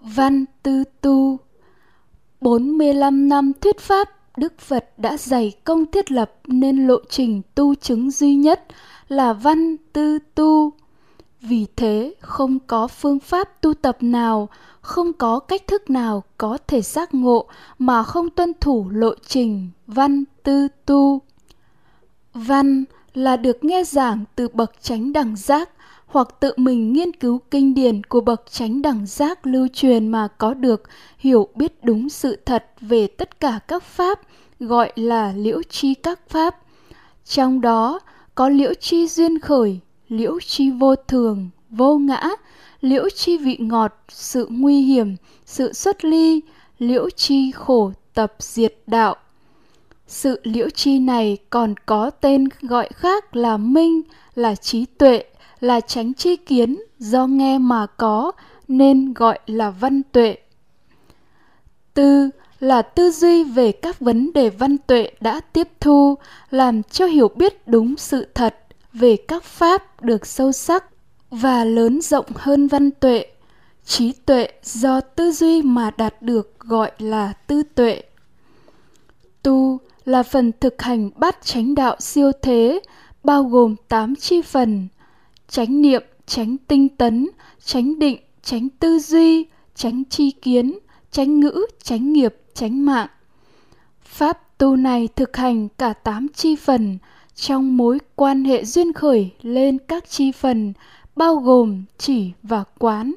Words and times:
Văn 0.00 0.44
Tư 0.62 0.84
Tu 1.00 1.38
45 2.40 3.28
năm 3.28 3.52
thuyết 3.60 3.78
pháp, 3.78 4.08
Đức 4.36 4.58
Phật 4.58 4.98
đã 4.98 5.16
dày 5.16 5.52
công 5.64 5.86
thiết 5.86 6.12
lập 6.12 6.32
nên 6.46 6.86
lộ 6.86 6.96
trình 7.08 7.42
tu 7.54 7.74
chứng 7.74 8.10
duy 8.10 8.34
nhất 8.34 8.66
là 9.08 9.32
văn 9.32 9.76
tư 9.92 10.18
tu. 10.34 10.72
Vì 11.40 11.66
thế, 11.76 12.14
không 12.20 12.58
có 12.66 12.88
phương 12.88 13.18
pháp 13.18 13.60
tu 13.60 13.74
tập 13.74 13.96
nào, 14.00 14.48
không 14.80 15.12
có 15.12 15.38
cách 15.38 15.66
thức 15.66 15.90
nào 15.90 16.22
có 16.38 16.58
thể 16.66 16.82
giác 16.82 17.14
ngộ 17.14 17.46
mà 17.78 18.02
không 18.02 18.30
tuân 18.30 18.52
thủ 18.60 18.86
lộ 18.90 19.14
trình 19.26 19.70
văn 19.86 20.24
tư 20.42 20.68
tu. 20.86 21.20
Văn 22.34 22.84
là 23.14 23.36
được 23.36 23.64
nghe 23.64 23.84
giảng 23.84 24.24
từ 24.34 24.48
bậc 24.48 24.82
chánh 24.82 25.12
đẳng 25.12 25.36
giác 25.36 25.70
hoặc 26.06 26.28
tự 26.40 26.52
mình 26.56 26.92
nghiên 26.92 27.12
cứu 27.12 27.40
kinh 27.50 27.74
điển 27.74 28.04
của 28.04 28.20
bậc 28.20 28.42
chánh 28.50 28.82
đẳng 28.82 29.06
giác 29.06 29.46
lưu 29.46 29.68
truyền 29.72 30.08
mà 30.08 30.28
có 30.38 30.54
được, 30.54 30.82
hiểu 31.18 31.48
biết 31.54 31.84
đúng 31.84 32.08
sự 32.08 32.36
thật 32.36 32.66
về 32.80 33.06
tất 33.06 33.40
cả 33.40 33.60
các 33.68 33.82
pháp, 33.82 34.20
gọi 34.60 34.92
là 34.96 35.32
liễu 35.36 35.62
chi 35.62 35.94
các 35.94 36.20
pháp. 36.28 36.56
Trong 37.24 37.60
đó, 37.60 38.00
có 38.34 38.48
liễu 38.48 38.74
chi 38.74 39.08
duyên 39.08 39.38
khởi, 39.38 39.80
liễu 40.08 40.40
chi 40.40 40.70
vô 40.70 40.96
thường, 40.96 41.48
vô 41.70 41.98
ngã, 41.98 42.28
liễu 42.80 43.08
chi 43.16 43.38
vị 43.38 43.56
ngọt, 43.60 43.92
sự 44.08 44.46
nguy 44.50 44.80
hiểm, 44.80 45.16
sự 45.46 45.72
xuất 45.72 46.04
ly, 46.04 46.40
liễu 46.78 47.10
chi 47.10 47.50
khổ 47.50 47.92
tập 48.14 48.34
diệt 48.38 48.74
đạo. 48.86 49.16
Sự 50.06 50.40
liễu 50.42 50.70
chi 50.70 50.98
này 50.98 51.38
còn 51.50 51.74
có 51.86 52.10
tên 52.10 52.48
gọi 52.62 52.88
khác 52.94 53.36
là 53.36 53.56
minh, 53.56 54.02
là 54.34 54.54
trí 54.54 54.86
tuệ 54.86 55.24
là 55.60 55.80
tránh 55.80 56.14
chi 56.14 56.36
kiến 56.36 56.82
do 56.98 57.26
nghe 57.26 57.58
mà 57.58 57.86
có 57.86 58.32
nên 58.68 59.12
gọi 59.12 59.38
là 59.46 59.70
văn 59.70 60.02
tuệ. 60.12 60.36
Tư 61.94 62.30
là 62.60 62.82
tư 62.82 63.10
duy 63.10 63.44
về 63.44 63.72
các 63.72 64.00
vấn 64.00 64.32
đề 64.32 64.50
văn 64.50 64.78
tuệ 64.78 65.10
đã 65.20 65.40
tiếp 65.40 65.68
thu, 65.80 66.14
làm 66.50 66.82
cho 66.82 67.06
hiểu 67.06 67.28
biết 67.28 67.68
đúng 67.68 67.96
sự 67.96 68.26
thật 68.34 68.56
về 68.92 69.16
các 69.16 69.44
pháp 69.44 70.02
được 70.02 70.26
sâu 70.26 70.52
sắc 70.52 70.84
và 71.30 71.64
lớn 71.64 72.00
rộng 72.00 72.26
hơn 72.34 72.66
văn 72.68 72.90
tuệ. 72.90 73.26
Trí 73.84 74.12
tuệ 74.12 74.48
do 74.62 75.00
tư 75.00 75.32
duy 75.32 75.62
mà 75.62 75.90
đạt 75.90 76.22
được 76.22 76.60
gọi 76.60 76.90
là 76.98 77.32
tư 77.46 77.62
tuệ. 77.74 78.02
Tu 79.42 79.78
là 80.04 80.22
phần 80.22 80.52
thực 80.60 80.82
hành 80.82 81.10
bát 81.16 81.38
chánh 81.44 81.74
đạo 81.74 81.96
siêu 82.00 82.32
thế, 82.42 82.80
bao 83.24 83.42
gồm 83.42 83.76
8 83.88 84.16
chi 84.16 84.42
phần, 84.42 84.88
chánh 85.48 85.82
niệm 85.82 86.02
tránh 86.26 86.56
tinh 86.68 86.88
tấn 86.88 87.28
tránh 87.64 87.98
định 87.98 88.18
tránh 88.42 88.68
tư 88.68 88.98
duy 88.98 89.44
tránh 89.74 90.02
chi 90.04 90.30
kiến 90.30 90.78
tránh 91.16 91.40
ngữ 91.40 91.66
tránh 91.82 92.12
nghiệp 92.12 92.34
tránh 92.54 92.84
mạng. 92.84 93.08
Pháp 94.02 94.58
tu 94.58 94.76
này 94.76 95.08
thực 95.16 95.36
hành 95.36 95.68
cả 95.68 95.92
tám 95.92 96.28
chi 96.34 96.56
phần, 96.56 96.98
trong 97.34 97.76
mối 97.76 97.98
quan 98.14 98.44
hệ 98.44 98.64
duyên 98.64 98.92
khởi 98.92 99.30
lên 99.42 99.78
các 99.78 100.10
chi 100.10 100.32
phần, 100.32 100.72
bao 101.16 101.36
gồm 101.36 101.84
chỉ 101.98 102.30
và 102.42 102.64
quán, 102.78 103.14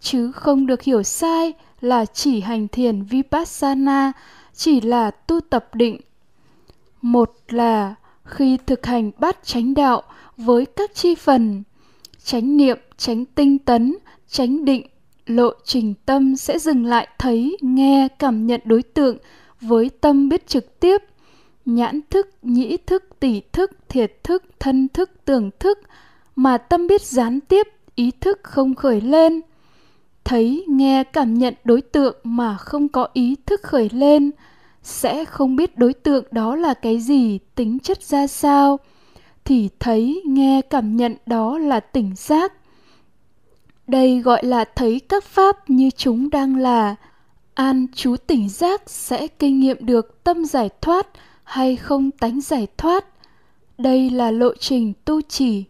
chứ 0.00 0.32
không 0.32 0.66
được 0.66 0.82
hiểu 0.82 1.02
sai 1.02 1.52
là 1.80 2.04
chỉ 2.04 2.40
hành 2.40 2.68
thiền 2.68 3.02
vipassana, 3.02 4.12
chỉ 4.54 4.80
là 4.80 5.10
tu 5.10 5.40
tập 5.40 5.74
định. 5.74 6.00
Một 7.02 7.32
là 7.48 7.94
khi 8.24 8.58
thực 8.66 8.86
hành 8.86 9.10
bát 9.18 9.44
chánh 9.44 9.74
đạo 9.74 10.02
với 10.36 10.66
các 10.66 10.94
chi 10.94 11.14
phần 11.14 11.62
chánh 12.24 12.56
niệm 12.56 12.78
tránh 12.96 13.24
tinh 13.24 13.58
tấn 13.58 13.96
tránh 14.28 14.64
định, 14.64 14.86
lộ 15.26 15.50
trình 15.64 15.94
tâm 16.06 16.36
sẽ 16.36 16.58
dừng 16.58 16.84
lại 16.84 17.08
thấy, 17.18 17.56
nghe, 17.60 18.08
cảm 18.18 18.46
nhận 18.46 18.60
đối 18.64 18.82
tượng 18.82 19.18
với 19.60 19.90
tâm 20.00 20.28
biết 20.28 20.46
trực 20.46 20.80
tiếp. 20.80 21.02
Nhãn 21.64 22.00
thức, 22.10 22.28
nhĩ 22.42 22.76
thức, 22.76 23.04
tỷ 23.20 23.40
thức, 23.40 23.70
thiệt 23.88 24.24
thức, 24.24 24.44
thân 24.60 24.88
thức, 24.88 25.10
tưởng 25.24 25.50
thức 25.60 25.78
mà 26.36 26.58
tâm 26.58 26.86
biết 26.86 27.02
gián 27.02 27.40
tiếp, 27.40 27.68
ý 27.94 28.10
thức 28.20 28.40
không 28.42 28.74
khởi 28.74 29.00
lên. 29.00 29.40
Thấy, 30.24 30.64
nghe, 30.68 31.04
cảm 31.04 31.34
nhận 31.34 31.54
đối 31.64 31.80
tượng 31.80 32.16
mà 32.24 32.56
không 32.56 32.88
có 32.88 33.08
ý 33.12 33.36
thức 33.46 33.62
khởi 33.62 33.88
lên, 33.92 34.30
sẽ 34.82 35.24
không 35.24 35.56
biết 35.56 35.78
đối 35.78 35.94
tượng 35.94 36.24
đó 36.30 36.56
là 36.56 36.74
cái 36.74 37.00
gì, 37.00 37.38
tính 37.54 37.78
chất 37.78 38.02
ra 38.02 38.26
sao 38.26 38.78
thì 39.44 39.68
thấy 39.80 40.22
nghe 40.26 40.62
cảm 40.70 40.96
nhận 40.96 41.16
đó 41.26 41.58
là 41.58 41.80
tỉnh 41.80 42.12
giác. 42.16 42.52
Đây 43.86 44.20
gọi 44.20 44.44
là 44.44 44.64
thấy 44.64 45.00
các 45.08 45.24
pháp 45.24 45.70
như 45.70 45.90
chúng 45.90 46.30
đang 46.30 46.56
là. 46.56 46.94
An 47.54 47.86
chú 47.94 48.16
tỉnh 48.16 48.48
giác 48.48 48.82
sẽ 48.86 49.26
kinh 49.26 49.60
nghiệm 49.60 49.86
được 49.86 50.24
tâm 50.24 50.44
giải 50.44 50.68
thoát 50.80 51.06
hay 51.44 51.76
không 51.76 52.10
tánh 52.10 52.40
giải 52.40 52.66
thoát. 52.76 53.04
Đây 53.78 54.10
là 54.10 54.30
lộ 54.30 54.54
trình 54.60 54.92
tu 55.04 55.20
chỉ 55.22 55.64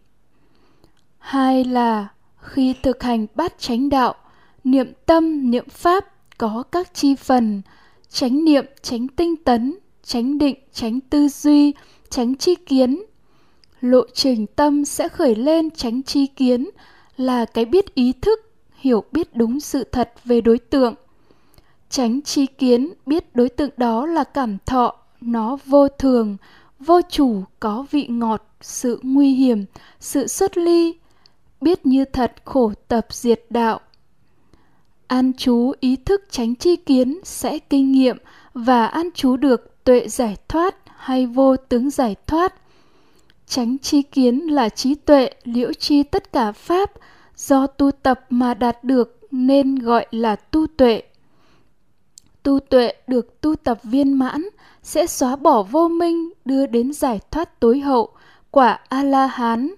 hai 1.19 1.63
là 1.63 2.07
khi 2.37 2.73
thực 2.83 3.03
hành 3.03 3.27
bát 3.35 3.53
chánh 3.59 3.89
đạo, 3.89 4.15
niệm 4.63 4.93
tâm, 5.05 5.51
niệm 5.51 5.69
pháp 5.69 6.05
có 6.37 6.63
các 6.71 6.93
chi 6.93 7.15
phần, 7.15 7.61
chánh 8.09 8.45
niệm 8.45 8.65
tránh 8.81 9.07
tinh 9.07 9.35
tấn 9.35 9.77
tránh 10.03 10.37
định 10.37 10.55
tránh 10.73 10.99
tư 10.99 11.27
duy 11.27 11.73
tránh 12.09 12.35
chi 12.35 12.55
kiến 12.55 13.03
lộ 13.83 14.01
trình 14.13 14.47
tâm 14.47 14.85
sẽ 14.85 15.09
khởi 15.09 15.35
lên 15.35 15.71
tránh 15.71 16.03
chi 16.03 16.27
kiến 16.27 16.69
là 17.17 17.45
cái 17.45 17.65
biết 17.65 17.95
ý 17.95 18.13
thức, 18.13 18.39
hiểu 18.75 19.03
biết 19.11 19.35
đúng 19.35 19.59
sự 19.59 19.83
thật 19.83 20.13
về 20.25 20.41
đối 20.41 20.59
tượng. 20.59 20.95
Tránh 21.89 22.21
chi 22.21 22.45
kiến, 22.45 22.93
biết 23.05 23.35
đối 23.35 23.49
tượng 23.49 23.69
đó 23.77 24.05
là 24.05 24.23
cảm 24.23 24.57
thọ, 24.65 24.95
nó 25.21 25.57
vô 25.65 25.87
thường, 25.87 26.37
vô 26.79 27.01
chủ, 27.09 27.43
có 27.59 27.85
vị 27.91 28.07
ngọt, 28.07 28.43
sự 28.61 28.99
nguy 29.03 29.33
hiểm, 29.33 29.65
sự 29.99 30.27
xuất 30.27 30.57
ly, 30.57 30.95
biết 31.61 31.85
như 31.85 32.05
thật 32.05 32.33
khổ 32.45 32.71
tập 32.87 33.07
diệt 33.09 33.45
đạo. 33.49 33.79
An 35.07 35.31
chú 35.37 35.73
ý 35.79 35.95
thức 35.95 36.23
tránh 36.29 36.55
chi 36.55 36.75
kiến 36.75 37.19
sẽ 37.23 37.59
kinh 37.59 37.91
nghiệm 37.91 38.17
và 38.53 38.85
an 38.85 39.09
chú 39.15 39.37
được 39.37 39.83
tuệ 39.83 40.07
giải 40.07 40.37
thoát 40.47 40.75
hay 40.85 41.25
vô 41.25 41.55
tướng 41.57 41.89
giải 41.89 42.15
thoát. 42.27 42.62
Tránh 43.47 43.77
chi 43.77 44.01
kiến 44.01 44.39
là 44.39 44.69
trí 44.69 44.95
tuệ 44.95 45.29
liễu 45.43 45.73
chi 45.73 46.03
tất 46.03 46.31
cả 46.31 46.51
pháp 46.51 46.91
do 47.35 47.67
tu 47.67 47.91
tập 47.91 48.25
mà 48.29 48.53
đạt 48.53 48.83
được 48.83 49.19
nên 49.31 49.75
gọi 49.75 50.05
là 50.11 50.35
tu 50.35 50.67
tuệ. 50.67 51.03
Tu 52.43 52.59
tuệ 52.59 52.93
được 53.07 53.41
tu 53.41 53.55
tập 53.55 53.79
viên 53.83 54.13
mãn 54.13 54.43
sẽ 54.83 55.07
xóa 55.07 55.35
bỏ 55.35 55.63
vô 55.63 55.87
minh 55.87 56.29
đưa 56.45 56.65
đến 56.65 56.93
giải 56.93 57.19
thoát 57.31 57.59
tối 57.59 57.79
hậu, 57.79 58.09
quả 58.51 58.79
A-la-hán. 58.89 59.73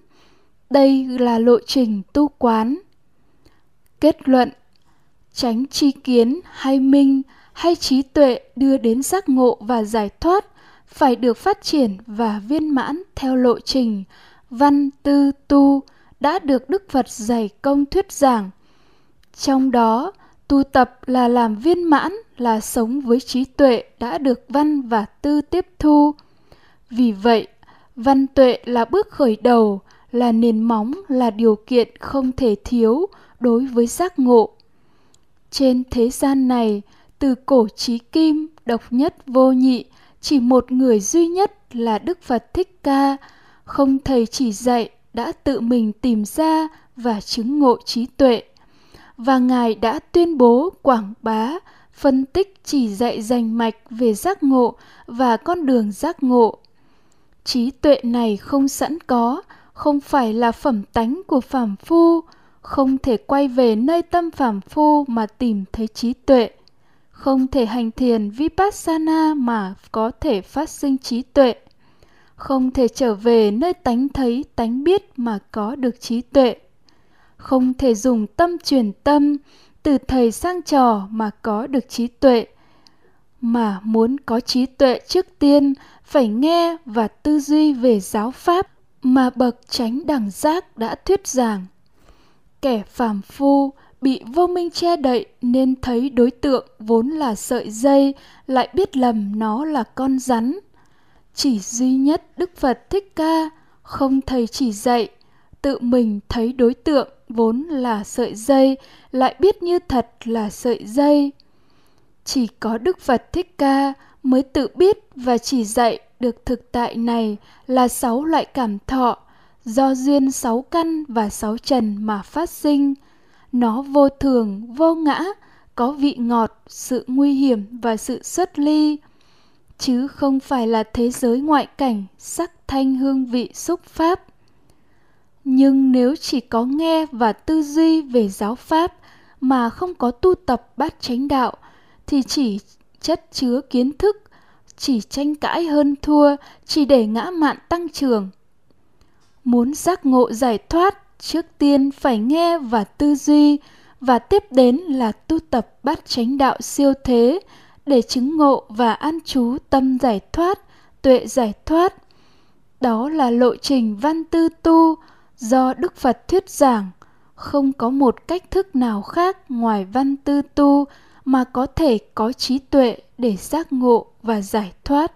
Đây 0.70 1.06
là 1.18 1.38
lộ 1.38 1.58
trình 1.66 2.02
tu 2.12 2.28
quán. 2.28 2.78
Kết 4.00 4.28
luận 4.28 4.50
Tránh 5.36 5.66
chi 5.66 5.90
kiến 5.90 6.40
hay 6.44 6.80
minh 6.80 7.22
hay 7.52 7.74
trí 7.74 8.02
tuệ 8.02 8.40
đưa 8.56 8.76
đến 8.76 9.02
giác 9.02 9.28
ngộ 9.28 9.58
và 9.60 9.82
giải 9.82 10.10
thoát 10.20 10.44
phải 10.86 11.16
được 11.16 11.36
phát 11.36 11.62
triển 11.62 11.96
và 12.06 12.40
viên 12.48 12.74
mãn 12.74 13.02
theo 13.14 13.36
lộ 13.36 13.60
trình 13.60 14.04
văn 14.50 14.90
tư 15.02 15.32
tu 15.48 15.82
đã 16.20 16.38
được 16.38 16.70
Đức 16.70 16.90
Phật 16.90 17.08
dày 17.08 17.50
công 17.62 17.86
thuyết 17.86 18.12
giảng. 18.12 18.50
Trong 19.36 19.70
đó, 19.70 20.12
tu 20.48 20.62
tập 20.62 21.00
là 21.06 21.28
làm 21.28 21.54
viên 21.54 21.84
mãn 21.84 22.12
là 22.36 22.60
sống 22.60 23.00
với 23.00 23.20
trí 23.20 23.44
tuệ 23.44 23.84
đã 24.00 24.18
được 24.18 24.44
văn 24.48 24.82
và 24.82 25.04
tư 25.04 25.40
tiếp 25.40 25.66
thu. 25.78 26.14
Vì 26.90 27.12
vậy, 27.12 27.48
văn 27.96 28.26
tuệ 28.26 28.58
là 28.64 28.84
bước 28.84 29.10
khởi 29.10 29.36
đầu, 29.42 29.80
là 30.12 30.32
nền 30.32 30.62
móng, 30.62 30.94
là 31.08 31.30
điều 31.30 31.56
kiện 31.66 31.88
không 32.00 32.32
thể 32.32 32.56
thiếu 32.64 33.06
đối 33.40 33.66
với 33.66 33.86
giác 33.86 34.18
ngộ. 34.18 34.50
Trên 35.50 35.82
thế 35.90 36.10
gian 36.10 36.48
này, 36.48 36.82
từ 37.18 37.34
cổ 37.34 37.68
trí 37.68 37.98
kim, 37.98 38.46
độc 38.66 38.82
nhất 38.90 39.14
vô 39.26 39.52
nhị, 39.52 39.84
chỉ 40.28 40.40
một 40.40 40.72
người 40.72 41.00
duy 41.00 41.26
nhất 41.26 41.76
là 41.76 41.98
Đức 41.98 42.22
Phật 42.22 42.54
Thích 42.54 42.78
Ca, 42.82 43.16
không 43.64 43.98
thầy 43.98 44.26
chỉ 44.26 44.52
dạy 44.52 44.90
đã 45.14 45.32
tự 45.32 45.60
mình 45.60 45.92
tìm 45.92 46.24
ra 46.24 46.68
và 46.96 47.20
chứng 47.20 47.58
ngộ 47.58 47.78
trí 47.84 48.06
tuệ. 48.06 48.42
Và 49.16 49.38
Ngài 49.38 49.74
đã 49.74 49.98
tuyên 49.98 50.38
bố 50.38 50.72
quảng 50.82 51.12
bá, 51.22 51.52
phân 51.92 52.24
tích 52.24 52.54
chỉ 52.64 52.88
dạy 52.88 53.22
rành 53.22 53.58
mạch 53.58 53.76
về 53.90 54.14
giác 54.14 54.42
ngộ 54.42 54.74
và 55.06 55.36
con 55.36 55.66
đường 55.66 55.92
giác 55.92 56.22
ngộ. 56.22 56.58
Trí 57.44 57.70
tuệ 57.70 58.00
này 58.02 58.36
không 58.36 58.68
sẵn 58.68 58.98
có, 59.06 59.42
không 59.72 60.00
phải 60.00 60.32
là 60.32 60.52
phẩm 60.52 60.82
tánh 60.92 61.22
của 61.26 61.40
phàm 61.40 61.76
phu, 61.76 62.20
không 62.60 62.98
thể 62.98 63.16
quay 63.16 63.48
về 63.48 63.76
nơi 63.76 64.02
tâm 64.02 64.30
phàm 64.30 64.60
phu 64.60 65.04
mà 65.08 65.26
tìm 65.26 65.64
thấy 65.72 65.86
trí 65.86 66.12
tuệ 66.12 66.50
không 67.16 67.46
thể 67.46 67.66
hành 67.66 67.90
thiền 67.90 68.30
vipassana 68.30 69.34
mà 69.34 69.74
có 69.92 70.10
thể 70.10 70.40
phát 70.40 70.68
sinh 70.68 70.98
trí 70.98 71.22
tuệ. 71.22 71.54
Không 72.34 72.70
thể 72.70 72.88
trở 72.88 73.14
về 73.14 73.50
nơi 73.50 73.74
tánh 73.74 74.08
thấy, 74.08 74.44
tánh 74.56 74.84
biết 74.84 75.02
mà 75.16 75.38
có 75.50 75.74
được 75.76 76.00
trí 76.00 76.20
tuệ. 76.20 76.56
Không 77.36 77.74
thể 77.74 77.94
dùng 77.94 78.26
tâm 78.26 78.58
truyền 78.58 78.92
tâm 78.92 79.36
từ 79.82 79.98
thầy 79.98 80.32
sang 80.32 80.62
trò 80.62 81.08
mà 81.10 81.30
có 81.42 81.66
được 81.66 81.88
trí 81.88 82.06
tuệ. 82.06 82.46
Mà 83.40 83.80
muốn 83.82 84.16
có 84.20 84.40
trí 84.40 84.66
tuệ 84.66 85.00
trước 85.08 85.26
tiên, 85.38 85.74
phải 86.04 86.28
nghe 86.28 86.76
và 86.84 87.08
tư 87.08 87.40
duy 87.40 87.72
về 87.72 88.00
giáo 88.00 88.30
pháp 88.30 88.66
mà 89.02 89.30
bậc 89.30 89.60
tránh 89.68 90.06
đẳng 90.06 90.30
giác 90.30 90.76
đã 90.76 90.94
thuyết 90.94 91.26
giảng. 91.26 91.66
Kẻ 92.62 92.82
phàm 92.82 93.22
phu 93.22 93.72
bị 94.06 94.20
vô 94.26 94.46
minh 94.46 94.70
che 94.70 94.96
đậy 94.96 95.26
nên 95.42 95.74
thấy 95.82 96.10
đối 96.10 96.30
tượng 96.30 96.66
vốn 96.78 97.08
là 97.08 97.34
sợi 97.34 97.70
dây, 97.70 98.14
lại 98.46 98.68
biết 98.72 98.96
lầm 98.96 99.38
nó 99.38 99.64
là 99.64 99.84
con 99.94 100.18
rắn. 100.18 100.58
Chỉ 101.34 101.58
duy 101.58 101.92
nhất 101.92 102.22
đức 102.36 102.56
phật 102.56 102.90
thích 102.90 103.16
ca 103.16 103.50
không 103.82 104.20
thầy 104.20 104.46
chỉ 104.46 104.72
dạy, 104.72 105.08
tự 105.62 105.78
mình 105.78 106.20
thấy 106.28 106.52
đối 106.52 106.74
tượng 106.74 107.08
vốn 107.28 107.62
là 107.62 108.04
sợi 108.04 108.34
dây, 108.34 108.76
lại 109.12 109.34
biết 109.38 109.62
như 109.62 109.78
thật 109.78 110.08
là 110.24 110.50
sợi 110.50 110.84
dây. 110.84 111.32
Chỉ 112.24 112.46
có 112.60 112.78
đức 112.78 113.00
phật 113.00 113.32
thích 113.32 113.58
ca 113.58 113.92
mới 114.22 114.42
tự 114.42 114.68
biết 114.74 114.98
và 115.16 115.38
chỉ 115.38 115.64
dạy 115.64 115.98
được 116.20 116.46
thực 116.46 116.72
tại 116.72 116.94
này 116.94 117.36
là 117.66 117.88
sáu 117.88 118.24
loại 118.24 118.44
cảm 118.44 118.78
thọ 118.86 119.18
do 119.64 119.94
duyên 119.94 120.30
sáu 120.30 120.62
căn 120.62 121.04
và 121.08 121.28
sáu 121.28 121.58
trần 121.58 121.96
mà 122.00 122.22
phát 122.22 122.50
sinh 122.50 122.94
nó 123.60 123.82
vô 123.82 124.08
thường, 124.08 124.74
vô 124.74 124.94
ngã, 124.94 125.24
có 125.74 125.92
vị 125.92 126.14
ngọt, 126.18 126.62
sự 126.66 127.04
nguy 127.06 127.32
hiểm 127.32 127.78
và 127.82 127.96
sự 127.96 128.22
xuất 128.22 128.58
ly. 128.58 128.98
Chứ 129.78 130.08
không 130.08 130.40
phải 130.40 130.66
là 130.66 130.82
thế 130.82 131.10
giới 131.10 131.40
ngoại 131.40 131.66
cảnh, 131.66 132.04
sắc 132.18 132.68
thanh 132.68 132.94
hương 132.94 133.26
vị 133.26 133.50
xúc 133.54 133.84
pháp. 133.84 134.24
Nhưng 135.44 135.92
nếu 135.92 136.16
chỉ 136.16 136.40
có 136.40 136.64
nghe 136.64 137.06
và 137.06 137.32
tư 137.32 137.62
duy 137.62 138.02
về 138.02 138.28
giáo 138.28 138.54
pháp 138.54 138.92
mà 139.40 139.70
không 139.70 139.94
có 139.94 140.10
tu 140.10 140.34
tập 140.34 140.72
bát 140.76 141.00
chánh 141.00 141.28
đạo, 141.28 141.52
thì 142.06 142.22
chỉ 142.22 142.58
chất 143.00 143.26
chứa 143.32 143.60
kiến 143.70 143.92
thức, 143.98 144.16
chỉ 144.76 145.00
tranh 145.00 145.34
cãi 145.34 145.64
hơn 145.64 145.94
thua, 146.02 146.36
chỉ 146.64 146.84
để 146.84 147.06
ngã 147.06 147.30
mạn 147.30 147.56
tăng 147.68 147.88
trưởng. 147.88 148.28
Muốn 149.44 149.74
giác 149.74 150.06
ngộ 150.06 150.32
giải 150.32 150.58
thoát 150.58 151.05
trước 151.18 151.46
tiên 151.58 151.90
phải 151.90 152.18
nghe 152.18 152.58
và 152.58 152.84
tư 152.84 153.14
duy, 153.14 153.58
và 154.00 154.18
tiếp 154.18 154.44
đến 154.52 154.76
là 154.76 155.12
tu 155.12 155.38
tập 155.38 155.68
bát 155.82 156.06
chánh 156.06 156.38
đạo 156.38 156.56
siêu 156.60 156.92
thế 157.04 157.40
để 157.86 158.02
chứng 158.02 158.36
ngộ 158.36 158.64
và 158.68 158.92
an 158.92 159.18
trú 159.24 159.56
tâm 159.70 159.98
giải 159.98 160.20
thoát, 160.32 160.58
tuệ 161.02 161.26
giải 161.26 161.52
thoát. 161.66 161.94
Đó 162.80 163.08
là 163.08 163.30
lộ 163.30 163.56
trình 163.56 163.96
văn 163.96 164.24
tư 164.24 164.48
tu 164.62 164.96
do 165.36 165.74
đức 165.74 165.96
phật 165.96 166.28
thuyết 166.28 166.50
giảng. 166.50 166.90
Không 167.34 167.72
có 167.72 167.90
một 167.90 168.28
cách 168.28 168.50
thức 168.50 168.76
nào 168.76 169.02
khác 169.02 169.50
ngoài 169.50 169.84
văn 169.84 170.16
tư 170.16 170.42
tu 170.54 170.84
mà 171.24 171.44
có 171.44 171.66
thể 171.66 171.98
có 172.14 172.32
trí 172.32 172.58
tuệ 172.58 172.98
để 173.18 173.36
giác 173.36 173.72
ngộ 173.72 174.06
và 174.22 174.40
giải 174.40 174.72
thoát. 174.84 175.12